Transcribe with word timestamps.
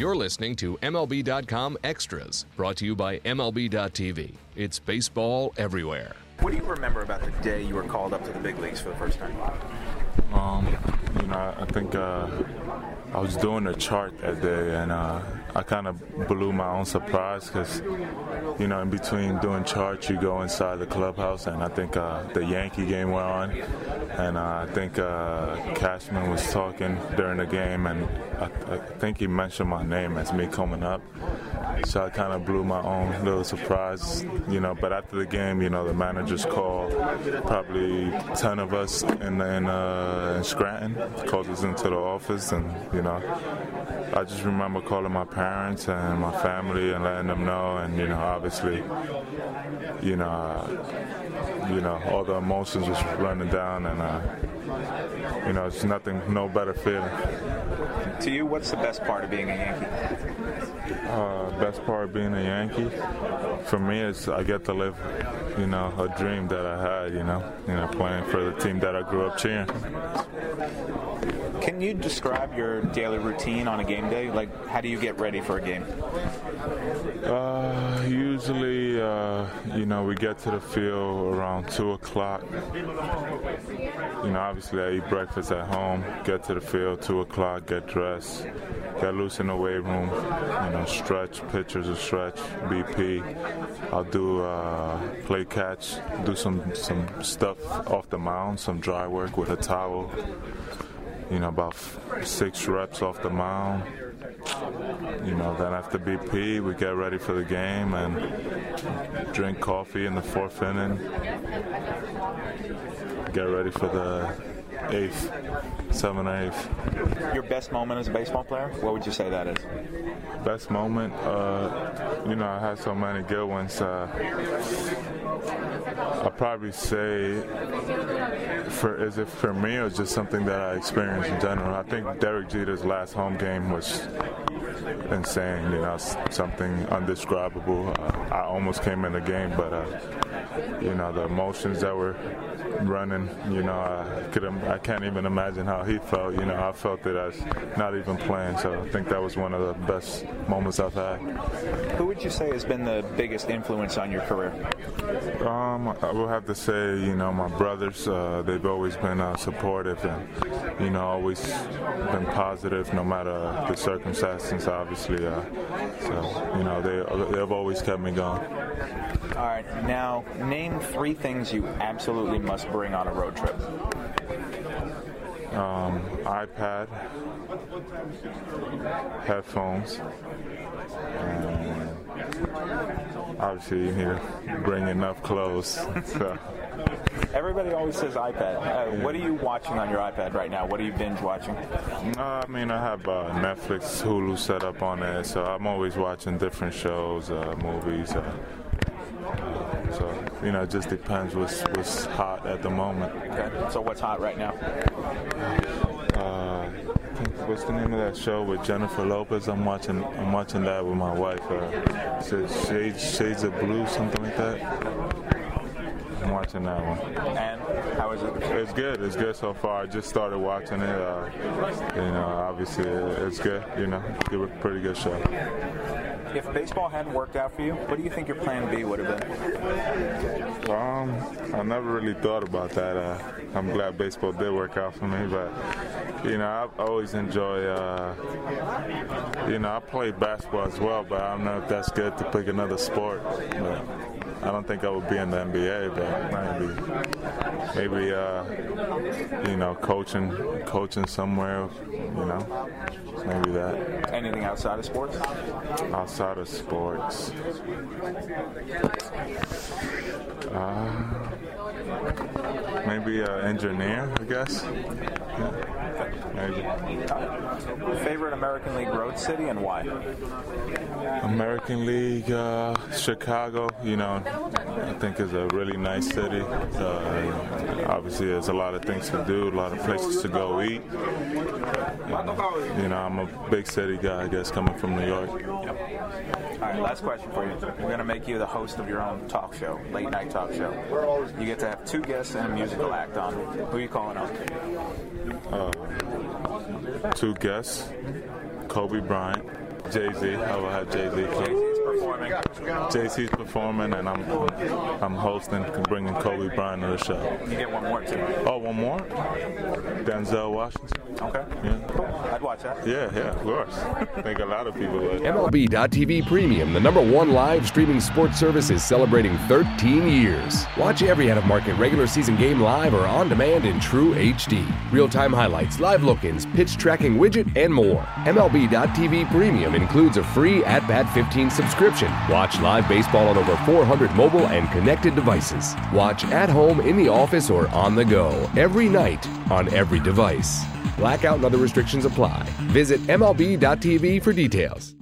You're 0.00 0.16
listening 0.16 0.56
to 0.56 0.78
MLB.com 0.78 1.76
Extras, 1.84 2.46
brought 2.56 2.76
to 2.76 2.86
you 2.86 2.96
by 2.96 3.18
MLB.tv. 3.18 4.32
It's 4.56 4.78
baseball 4.78 5.52
everywhere. 5.58 6.16
What 6.38 6.52
do 6.52 6.56
you 6.56 6.64
remember 6.64 7.02
about 7.02 7.20
the 7.20 7.30
day 7.42 7.62
you 7.62 7.74
were 7.74 7.82
called 7.82 8.14
up 8.14 8.24
to 8.24 8.32
the 8.32 8.38
big 8.38 8.58
leagues 8.60 8.80
for 8.80 8.88
the 8.88 8.94
first 8.94 9.18
time? 9.18 9.36
Um, 10.32 10.74
you 11.20 11.26
know, 11.26 11.54
I 11.54 11.66
think 11.66 11.94
uh, 11.94 12.30
I 13.12 13.20
was 13.20 13.36
doing 13.36 13.66
a 13.66 13.74
chart 13.74 14.18
that 14.22 14.40
day, 14.40 14.74
and 14.74 14.90
uh, 14.90 15.20
I 15.54 15.62
kind 15.62 15.88
of 15.88 16.28
blew 16.28 16.52
my 16.52 16.68
own 16.68 16.84
surprise 16.84 17.46
because, 17.46 17.82
you 18.60 18.68
know, 18.68 18.80
in 18.80 18.90
between 18.90 19.38
doing 19.38 19.64
charts, 19.64 20.08
you 20.08 20.20
go 20.20 20.42
inside 20.42 20.76
the 20.76 20.86
clubhouse, 20.86 21.46
and 21.46 21.62
I 21.62 21.68
think 21.68 21.96
uh, 21.96 22.22
the 22.32 22.44
Yankee 22.44 22.86
game 22.86 23.10
went 23.10 23.26
on, 23.26 23.50
and 23.50 24.38
uh, 24.38 24.66
I 24.68 24.72
think 24.72 24.98
uh, 24.98 25.56
Cashman 25.74 26.30
was 26.30 26.50
talking 26.52 26.98
during 27.16 27.38
the 27.38 27.46
game, 27.46 27.86
and 27.86 28.06
I, 28.38 28.50
I 28.74 28.78
think 28.98 29.18
he 29.18 29.26
mentioned 29.26 29.68
my 29.68 29.82
name 29.82 30.16
as 30.18 30.32
me 30.32 30.46
coming 30.46 30.82
up. 30.82 31.02
So 31.84 32.04
I 32.04 32.10
kind 32.10 32.32
of 32.32 32.44
blew 32.44 32.62
my 32.62 32.82
own 32.82 33.24
little 33.24 33.44
surprise, 33.44 34.24
you 34.48 34.60
know. 34.60 34.74
But 34.78 34.92
after 34.92 35.16
the 35.16 35.26
game, 35.26 35.62
you 35.62 35.70
know, 35.70 35.86
the 35.86 35.94
managers 35.94 36.44
called 36.44 36.92
probably 37.46 38.10
ten 38.36 38.58
of 38.58 38.74
us 38.74 39.02
in 39.02 39.40
in, 39.40 39.66
uh, 39.66 40.34
in 40.36 40.44
Scranton, 40.44 40.94
called 41.26 41.48
us 41.48 41.62
into 41.62 41.88
the 41.88 41.96
office, 41.96 42.52
and 42.52 42.70
you 42.92 43.02
know, 43.02 43.22
I 44.14 44.24
just 44.24 44.44
remember 44.44 44.80
calling 44.80 45.12
my 45.12 45.24
parents 45.24 45.39
and 45.40 46.20
my 46.20 46.32
family 46.42 46.92
and 46.92 47.04
letting 47.04 47.28
them 47.28 47.44
know, 47.44 47.78
and 47.78 47.96
you 47.96 48.06
know, 48.06 48.18
obviously, 48.18 48.82
you 50.02 50.16
know, 50.16 50.28
uh, 50.28 51.68
you 51.70 51.80
know, 51.80 52.00
all 52.10 52.24
the 52.24 52.34
emotions 52.34 52.88
was 52.88 53.02
running 53.18 53.48
down, 53.48 53.86
and 53.86 54.00
uh, 54.02 54.20
you 55.46 55.52
know, 55.52 55.66
it's 55.66 55.84
nothing, 55.84 56.20
no 56.32 56.48
better 56.48 56.74
feeling. 56.74 57.10
To 58.20 58.30
you, 58.30 58.44
what's 58.44 58.70
the 58.70 58.76
best 58.76 59.02
part 59.04 59.24
of 59.24 59.30
being 59.30 59.50
a 59.50 59.54
Yankee? 59.54 59.86
Uh, 61.08 61.50
best 61.58 61.84
part 61.86 62.04
of 62.04 62.12
being 62.12 62.34
a 62.34 62.42
Yankee, 62.42 62.90
for 63.64 63.78
me, 63.78 64.00
is 64.00 64.28
I 64.28 64.42
get 64.42 64.64
to 64.66 64.74
live, 64.74 64.96
you 65.58 65.66
know, 65.66 65.92
a 65.98 66.18
dream 66.18 66.48
that 66.48 66.66
I 66.66 66.80
had. 66.80 67.14
You 67.14 67.24
know, 67.24 67.52
you 67.66 67.74
know, 67.74 67.88
playing 67.88 68.24
for 68.24 68.44
the 68.44 68.52
team 68.60 68.78
that 68.80 68.94
I 68.94 69.02
grew 69.02 69.26
up 69.26 69.38
cheering. 69.38 69.68
Can 71.60 71.80
you 71.80 71.92
describe 71.94 72.56
your 72.56 72.80
daily 72.80 73.18
routine 73.18 73.68
on 73.68 73.80
a 73.80 73.84
game 73.84 74.08
day? 74.08 74.30
Like, 74.30 74.66
how 74.66 74.80
do 74.80 74.88
you 74.88 74.98
get 74.98 75.18
ready 75.18 75.40
for 75.40 75.58
a 75.58 75.62
game? 75.62 75.84
Uh, 77.24 78.02
usually, 78.08 79.00
uh, 79.00 79.46
you 79.76 79.84
know, 79.84 80.04
we 80.04 80.14
get 80.14 80.38
to 80.38 80.50
the 80.50 80.60
field 80.60 81.34
around 81.34 81.68
two 81.68 81.92
o'clock. 81.92 82.44
You 82.74 84.30
know, 84.30 84.40
obviously, 84.40 84.82
I 84.82 84.92
eat 84.92 85.08
breakfast 85.08 85.52
at 85.52 85.66
home. 85.66 86.04
Get 86.24 86.44
to 86.44 86.54
the 86.54 86.60
field 86.60 87.02
two 87.02 87.20
o'clock. 87.20 87.66
Get 87.66 87.86
dressed. 87.86 88.44
Get 89.00 89.14
loose 89.14 89.40
in 89.40 89.48
the 89.48 89.56
weight 89.56 89.84
room. 89.84 90.08
You 90.08 90.70
know, 90.70 90.84
stretch. 90.86 91.46
Pitchers 91.48 91.98
stretch. 91.98 92.36
BP. 92.68 93.92
I'll 93.92 94.04
do 94.04 94.42
uh, 94.42 94.98
play 95.24 95.44
catch. 95.44 95.96
Do 96.24 96.34
some 96.34 96.74
some 96.74 97.06
stuff 97.22 97.58
off 97.88 98.08
the 98.08 98.18
mound. 98.18 98.60
Some 98.60 98.80
dry 98.80 99.06
work 99.06 99.36
with 99.36 99.50
a 99.50 99.56
towel. 99.56 100.10
You 101.30 101.38
know, 101.38 101.48
about 101.48 101.76
six 102.22 102.66
reps 102.66 103.02
off 103.02 103.22
the 103.22 103.30
mound 103.30 103.84
you 105.24 105.34
know, 105.34 105.54
then 105.58 105.72
after 105.72 105.98
BP, 105.98 106.60
we 106.60 106.74
get 106.74 106.96
ready 106.96 107.18
for 107.18 107.32
the 107.32 107.44
game 107.44 107.94
and 107.94 109.32
drink 109.32 109.60
coffee 109.60 110.06
in 110.06 110.14
the 110.14 110.22
fourth 110.22 110.62
inning. 110.62 110.96
Get 113.32 113.42
ready 113.42 113.70
for 113.70 113.88
the 113.88 114.32
eighth, 114.90 115.30
seven 115.90 116.26
eighth. 116.26 116.68
Your 117.34 117.42
best 117.42 117.70
moment 117.72 118.00
as 118.00 118.08
a 118.08 118.10
baseball 118.10 118.44
player? 118.44 118.68
What 118.80 118.94
would 118.94 119.06
you 119.06 119.12
say 119.12 119.28
that 119.30 119.46
is? 119.46 119.58
Best 120.44 120.70
moment, 120.70 121.12
uh, 121.14 122.24
you 122.26 122.36
know, 122.36 122.48
I 122.48 122.58
had 122.58 122.78
so 122.78 122.94
many 122.94 123.22
good 123.22 123.46
ones. 123.46 123.80
Uh, 123.80 124.08
I'd 125.30 126.36
probably 126.36 126.72
say, 126.72 127.40
for 128.68 129.02
is 129.04 129.18
it 129.18 129.28
for 129.28 129.54
me 129.54 129.76
or 129.76 129.88
just 129.90 130.12
something 130.12 130.44
that 130.44 130.60
I 130.60 130.74
experienced 130.74 131.30
in 131.30 131.40
general? 131.40 131.74
I 131.74 131.82
think 131.82 132.20
Derek 132.20 132.48
Jeter's 132.48 132.84
last 132.84 133.12
home 133.12 133.36
game 133.38 133.70
was 133.70 134.06
insane. 135.10 135.70
You 135.72 135.80
know, 135.80 135.96
something 136.30 136.86
undescribable. 136.86 137.88
Uh, 137.98 138.34
I 138.34 138.42
almost 138.42 138.82
came 138.82 139.04
in 139.04 139.12
the 139.12 139.20
game, 139.20 139.50
but 139.56 139.72
uh, 139.72 140.78
you 140.80 140.94
know 140.94 141.12
the 141.12 141.22
emotions 141.22 141.80
that 141.80 141.96
were 141.96 142.16
running. 142.82 143.28
You 143.50 143.62
know, 143.62 143.72
I 143.72 144.24
could 144.32 144.44
I 144.44 144.78
can't 144.78 145.04
even 145.04 145.26
imagine 145.26 145.66
how 145.66 145.84
he 145.84 145.98
felt. 145.98 146.34
You 146.34 146.46
know, 146.46 146.56
I 146.56 146.72
felt 146.72 147.06
it 147.06 147.16
as 147.16 147.40
not 147.76 147.96
even 147.96 148.16
playing. 148.16 148.58
So 148.58 148.80
I 148.80 148.88
think 148.88 149.08
that 149.08 149.22
was 149.22 149.36
one 149.36 149.54
of 149.54 149.66
the 149.66 149.86
best 149.86 150.24
moments 150.48 150.80
I've 150.80 150.94
had. 150.94 151.20
Who 151.96 152.06
would 152.06 152.22
you 152.22 152.30
say 152.30 152.50
has 152.52 152.64
been 152.64 152.84
the 152.84 153.04
biggest 153.16 153.50
influence 153.50 153.98
on 153.98 154.10
your 154.10 154.22
career? 154.22 154.52
Um, 155.46 155.88
I 156.02 156.12
will 156.12 156.28
have 156.28 156.46
to 156.46 156.54
say, 156.54 156.98
you 156.98 157.16
know, 157.16 157.32
my 157.32 157.48
brothers. 157.48 158.06
Uh, 158.06 158.42
they've 158.46 158.64
always 158.66 158.96
been 158.96 159.20
uh, 159.20 159.36
supportive 159.36 160.04
and 160.04 160.80
you 160.80 160.90
know 160.90 161.06
always 161.06 161.40
been 162.12 162.26
positive 162.26 162.92
no 162.94 163.04
matter 163.04 163.38
the 163.68 163.76
circumstances. 163.76 164.66
Obviously, 164.70 165.26
uh, 165.26 165.42
so 166.00 166.54
you 166.56 166.64
know 166.64 166.80
they 166.80 167.34
they've 167.36 167.52
always 167.52 167.82
kept 167.82 168.00
me 168.00 168.12
going. 168.12 168.42
All 169.36 169.46
right, 169.46 169.66
now 169.86 170.24
name 170.38 170.80
three 170.80 171.14
things 171.14 171.52
you 171.52 171.66
absolutely 171.66 172.38
must 172.38 172.70
bring 172.70 172.94
on 172.94 173.06
a 173.08 173.12
road 173.12 173.36
trip. 173.36 173.54
Um, 175.52 176.00
iPad, 176.24 176.86
headphones, 179.24 180.00
obviously 183.40 183.86
you 183.86 183.92
need 183.92 184.04
to 184.04 184.60
bring 184.64 184.86
enough 184.88 185.22
clothes. 185.22 185.66
so. 186.04 186.38
Everybody 187.34 187.72
always 187.72 187.96
says 187.96 188.14
iPad. 188.14 188.56
Uh, 188.56 189.04
what 189.04 189.14
are 189.14 189.18
you 189.18 189.34
watching 189.34 189.78
on 189.78 189.90
your 189.90 189.98
iPad 189.98 190.34
right 190.34 190.50
now? 190.50 190.66
What 190.66 190.80
are 190.80 190.84
you 190.84 190.92
binge 190.92 191.20
watching? 191.20 191.54
Uh, 191.56 192.42
I 192.46 192.50
mean, 192.50 192.70
I 192.70 192.80
have 192.80 193.06
uh, 193.06 193.30
Netflix, 193.34 194.02
Hulu 194.02 194.38
set 194.38 194.64
up 194.64 194.82
on 194.82 195.00
there, 195.00 195.24
so 195.24 195.44
I'm 195.44 195.66
always 195.66 195.96
watching 195.96 196.38
different 196.38 196.74
shows, 196.74 197.30
uh, 197.30 197.54
movies. 197.62 198.12
Uh, 198.12 198.32
so 199.92 200.24
you 200.42 200.52
know, 200.52 200.62
it 200.62 200.70
just 200.70 200.88
depends 200.88 201.34
what's 201.34 201.60
what's 201.62 202.04
hot 202.06 202.29
at 202.44 202.62
the 202.62 202.70
moment. 202.70 203.14
Okay. 203.16 203.70
So 203.70 203.80
what's 203.80 204.00
hot 204.00 204.20
right 204.20 204.38
now? 204.38 204.50
Uh, 206.14 206.68
what's 207.46 207.64
the 207.64 207.72
name 207.72 207.92
of 207.92 208.00
that 208.00 208.16
show 208.16 208.42
with 208.42 208.62
Jennifer 208.64 209.04
Lopez? 209.04 209.48
I'm 209.48 209.64
watching. 209.64 210.04
I'm 210.04 210.32
watching 210.32 210.62
that 210.64 210.84
with 210.84 210.96
my 210.96 211.12
wife. 211.12 211.40
Uh, 211.42 212.22
Shades, 212.66 213.16
Shades 213.16 213.42
of 213.42 213.58
Blue, 213.58 213.86
something 213.86 214.22
like 214.22 214.36
that. 214.36 214.60
I'm 216.22 216.30
watching 216.32 216.64
that 216.64 216.84
one. 216.84 216.98
And 217.36 217.60
how 217.98 218.12
is 218.12 218.22
it? 218.22 218.34
It's 218.52 218.72
good. 218.72 219.02
It's 219.02 219.16
good 219.16 219.34
so 219.36 219.54
far. 219.54 219.82
I 219.82 219.86
just 219.86 220.08
started 220.08 220.38
watching 220.38 220.80
it. 220.80 221.00
Uh, 221.00 221.30
you 221.96 222.02
know, 222.02 222.26
obviously 222.48 222.84
it's 222.84 223.38
good. 223.38 223.64
You 223.78 223.86
know, 223.86 224.02
it's 224.20 224.34
a 224.34 224.46
pretty 224.60 224.80
good 224.80 224.96
show. 224.96 225.18
If 226.34 226.52
baseball 226.54 226.88
hadn't 226.88 227.12
worked 227.12 227.36
out 227.36 227.54
for 227.54 227.62
you, 227.62 227.72
what 227.72 227.96
do 227.96 228.04
you 228.04 228.10
think 228.10 228.28
your 228.28 228.36
plan 228.36 228.74
B 228.74 228.84
would 228.84 229.00
have 229.00 229.20
been? 229.20 230.70
Um, 230.70 231.54
I 231.54 231.62
never 231.62 231.92
really 231.94 232.14
thought 232.14 232.42
about 232.42 232.70
that. 232.70 232.96
Uh, 232.96 233.18
I'm 233.54 233.70
glad 233.70 233.98
baseball 233.98 234.32
did 234.32 234.52
work 234.52 234.76
out 234.76 234.94
for 234.94 235.08
me, 235.08 235.26
but 235.26 235.52
you 236.24 236.38
know, 236.38 236.70
I 236.78 236.82
always 236.82 237.14
enjoy. 237.14 237.64
Uh, 237.64 238.14
you 239.48 239.58
know, 239.58 239.76
I 239.76 239.80
play 239.80 240.12
basketball 240.12 240.66
as 240.66 240.78
well, 240.78 241.04
but 241.04 241.20
I 241.20 241.32
don't 241.32 241.44
know 241.44 241.58
if 241.58 241.68
that's 241.68 241.90
good 241.90 242.16
to 242.18 242.24
pick 242.30 242.46
another 242.48 242.78
sport. 242.78 243.22
But 243.24 243.84
I 244.42 244.50
don't 244.52 244.66
think 244.66 244.84
I 244.84 244.90
would 244.90 245.08
be 245.08 245.16
in 245.16 245.30
the 245.30 245.38
NBA, 245.38 245.94
but 245.96 246.30
maybe, 246.32 247.09
maybe 247.74 248.12
uh, 248.12 248.44
you 249.48 249.56
know, 249.56 249.76
coaching, 249.80 250.30
coaching 250.66 251.06
somewhere. 251.06 251.68
You 251.90 251.98
know, 251.98 252.70
maybe 253.26 253.50
that. 253.52 254.12
Anything 254.12 254.44
outside 254.44 254.78
of 254.78 254.84
sports? 254.84 255.16
Outside 255.92 256.38
of 256.38 256.48
sports. 256.48 257.32
Uh, 260.50 260.90
maybe 262.86 263.20
an 263.20 263.40
engineer, 263.42 264.12
I 264.20 264.24
guess. 264.24 264.64
Yeah, 264.64 265.79
maybe. 266.34 266.62
Favorite 268.04 268.32
American 268.32 268.76
League 268.76 268.88
road 268.88 269.18
city 269.18 269.44
and 269.44 269.62
why? 269.62 269.80
American 271.22 271.86
League, 271.86 272.30
uh, 272.30 272.74
Chicago. 272.96 273.68
You 273.82 273.96
know, 273.96 274.22
I 274.26 274.92
think 274.94 275.20
is 275.20 275.32
a 275.32 275.46
really 275.48 275.76
nice 275.76 276.08
city. 276.08 276.40
Uh, 276.40 277.86
obviously, 277.88 278.26
there's 278.26 278.48
a 278.48 278.52
lot 278.52 278.74
of 278.74 278.82
things 278.82 279.08
to 279.10 279.24
do, 279.26 279.48
a 279.48 279.50
lot 279.50 279.72
of 279.72 279.78
places 279.80 280.22
to 280.22 280.28
go 280.28 280.62
eat. 280.62 280.82
And, 280.82 282.82
you 282.82 282.88
know, 282.88 282.96
I'm 282.96 283.18
a 283.18 283.48
big 283.50 283.66
city 283.66 283.96
guy, 283.96 284.24
I 284.24 284.28
guess, 284.28 284.50
coming 284.50 284.76
from 284.78 284.96
New 284.96 285.06
York. 285.06 285.30
All 285.30 286.66
right, 286.66 286.80
last 286.80 287.02
question 287.02 287.30
for 287.32 287.44
you. 287.44 287.56
We're 287.60 287.88
going 287.88 287.98
to 287.98 288.04
make 288.04 288.28
you 288.28 288.38
the 288.38 288.46
host 288.46 288.78
of 288.78 288.88
your 288.88 289.02
own 289.02 289.28
talk 289.28 289.54
show, 289.54 289.80
late 289.92 290.10
night 290.10 290.30
talk 290.30 290.52
show. 290.52 290.72
You 291.38 291.46
get 291.46 291.58
to 291.60 291.68
have 291.68 291.84
two 291.84 292.00
guests 292.00 292.34
and 292.34 292.52
a 292.52 292.54
musical 292.54 292.92
act 292.92 293.16
on. 293.16 293.34
Who 293.34 293.76
are 293.76 293.80
you 293.80 293.88
calling 293.88 294.16
on? 294.16 294.30
Uh, 295.50 295.70
two 297.14 297.34
guests, 297.34 297.88
Kobe 298.68 299.00
Bryant 299.00 299.44
Jay 299.92 300.12
Z. 300.12 300.34
I 300.34 300.56
will 300.56 300.70
have 300.70 300.90
Jay 300.92 301.08
Z. 301.14 301.69
Jay-Z's 302.90 303.30
performing. 303.30 303.30
Jay 303.30 303.30
Z's 303.30 303.30
performing, 303.30 303.94
and 303.94 304.08
I'm 304.08 305.02
I'm 305.02 305.14
hosting, 305.14 305.64
bringing 305.88 306.14
Kobe 306.14 306.54
Bryant 306.54 306.82
to 306.82 306.88
the 306.88 306.96
show. 306.98 307.38
You 307.48 307.56
get 307.56 307.70
one 307.70 307.84
more 307.84 308.02
too. 308.04 308.20
Oh, 308.46 308.58
one 308.58 308.76
more? 308.76 308.98
Denzel 310.04 310.52
Washington. 310.52 311.00
Okay. 311.20 311.44
Yeah, 311.64 312.32
I'd 312.32 312.40
watch 312.40 312.62
that. 312.62 312.86
yeah, 312.86 313.10
yeah. 313.14 313.30
Of 313.30 313.42
course. 313.42 313.76
I 313.76 314.04
think 314.22 314.38
a 314.38 314.44
lot 314.44 314.66
of 314.66 314.74
people 314.74 314.98
would. 315.00 315.20
MLB.tv 315.20 316.26
Premium, 316.26 316.72
the 316.72 316.80
number 316.80 317.02
one 317.02 317.32
live 317.32 317.66
streaming 317.66 318.00
sports 318.00 318.38
service, 318.38 318.70
is 318.70 318.82
celebrating 318.82 319.36
13 319.48 320.08
years. 320.08 320.64
Watch 320.78 321.02
every 321.02 321.30
out 321.30 321.38
of 321.38 321.44
market 321.44 321.74
regular 321.74 322.06
season 322.06 322.36
game 322.36 322.60
live 322.60 322.94
or 322.94 323.06
on 323.06 323.28
demand 323.28 323.64
in 323.64 323.80
true 323.80 324.14
HD. 324.14 324.64
Real 324.92 325.08
time 325.08 325.32
highlights, 325.32 325.80
live 325.80 326.02
look 326.02 326.24
ins, 326.24 326.46
pitch 326.46 326.76
tracking 326.76 327.16
widget, 327.16 327.54
and 327.56 327.72
more. 327.72 328.02
MLB.tv 328.24 329.30
Premium 329.30 329.74
includes 329.74 330.16
a 330.16 330.24
free 330.24 330.64
At 330.64 330.86
Bat 330.88 331.12
15 331.12 331.50
subscription. 331.50 332.10
Watch 332.30 332.58
live 332.80 332.88
baseball 332.88 333.28
on 333.28 333.38
over 333.38 333.56
400 333.64 334.14
mobile 334.14 334.46
and 334.48 334.70
connected 334.70 335.14
devices. 335.14 335.74
Watch 335.92 336.24
at 336.26 336.48
home, 336.48 336.80
in 336.80 336.96
the 336.96 337.08
office, 337.08 337.50
or 337.50 337.68
on 337.68 337.94
the 337.94 338.04
go 338.04 338.50
every 338.56 338.88
night 338.88 339.26
on 339.50 339.72
every 339.74 340.00
device. 340.00 340.64
Blackout 340.96 341.36
and 341.36 341.44
other 341.44 341.58
restrictions 341.58 342.04
apply. 342.04 342.44
Visit 342.72 343.00
MLB.tv 343.02 344.22
for 344.22 344.32
details. 344.32 344.94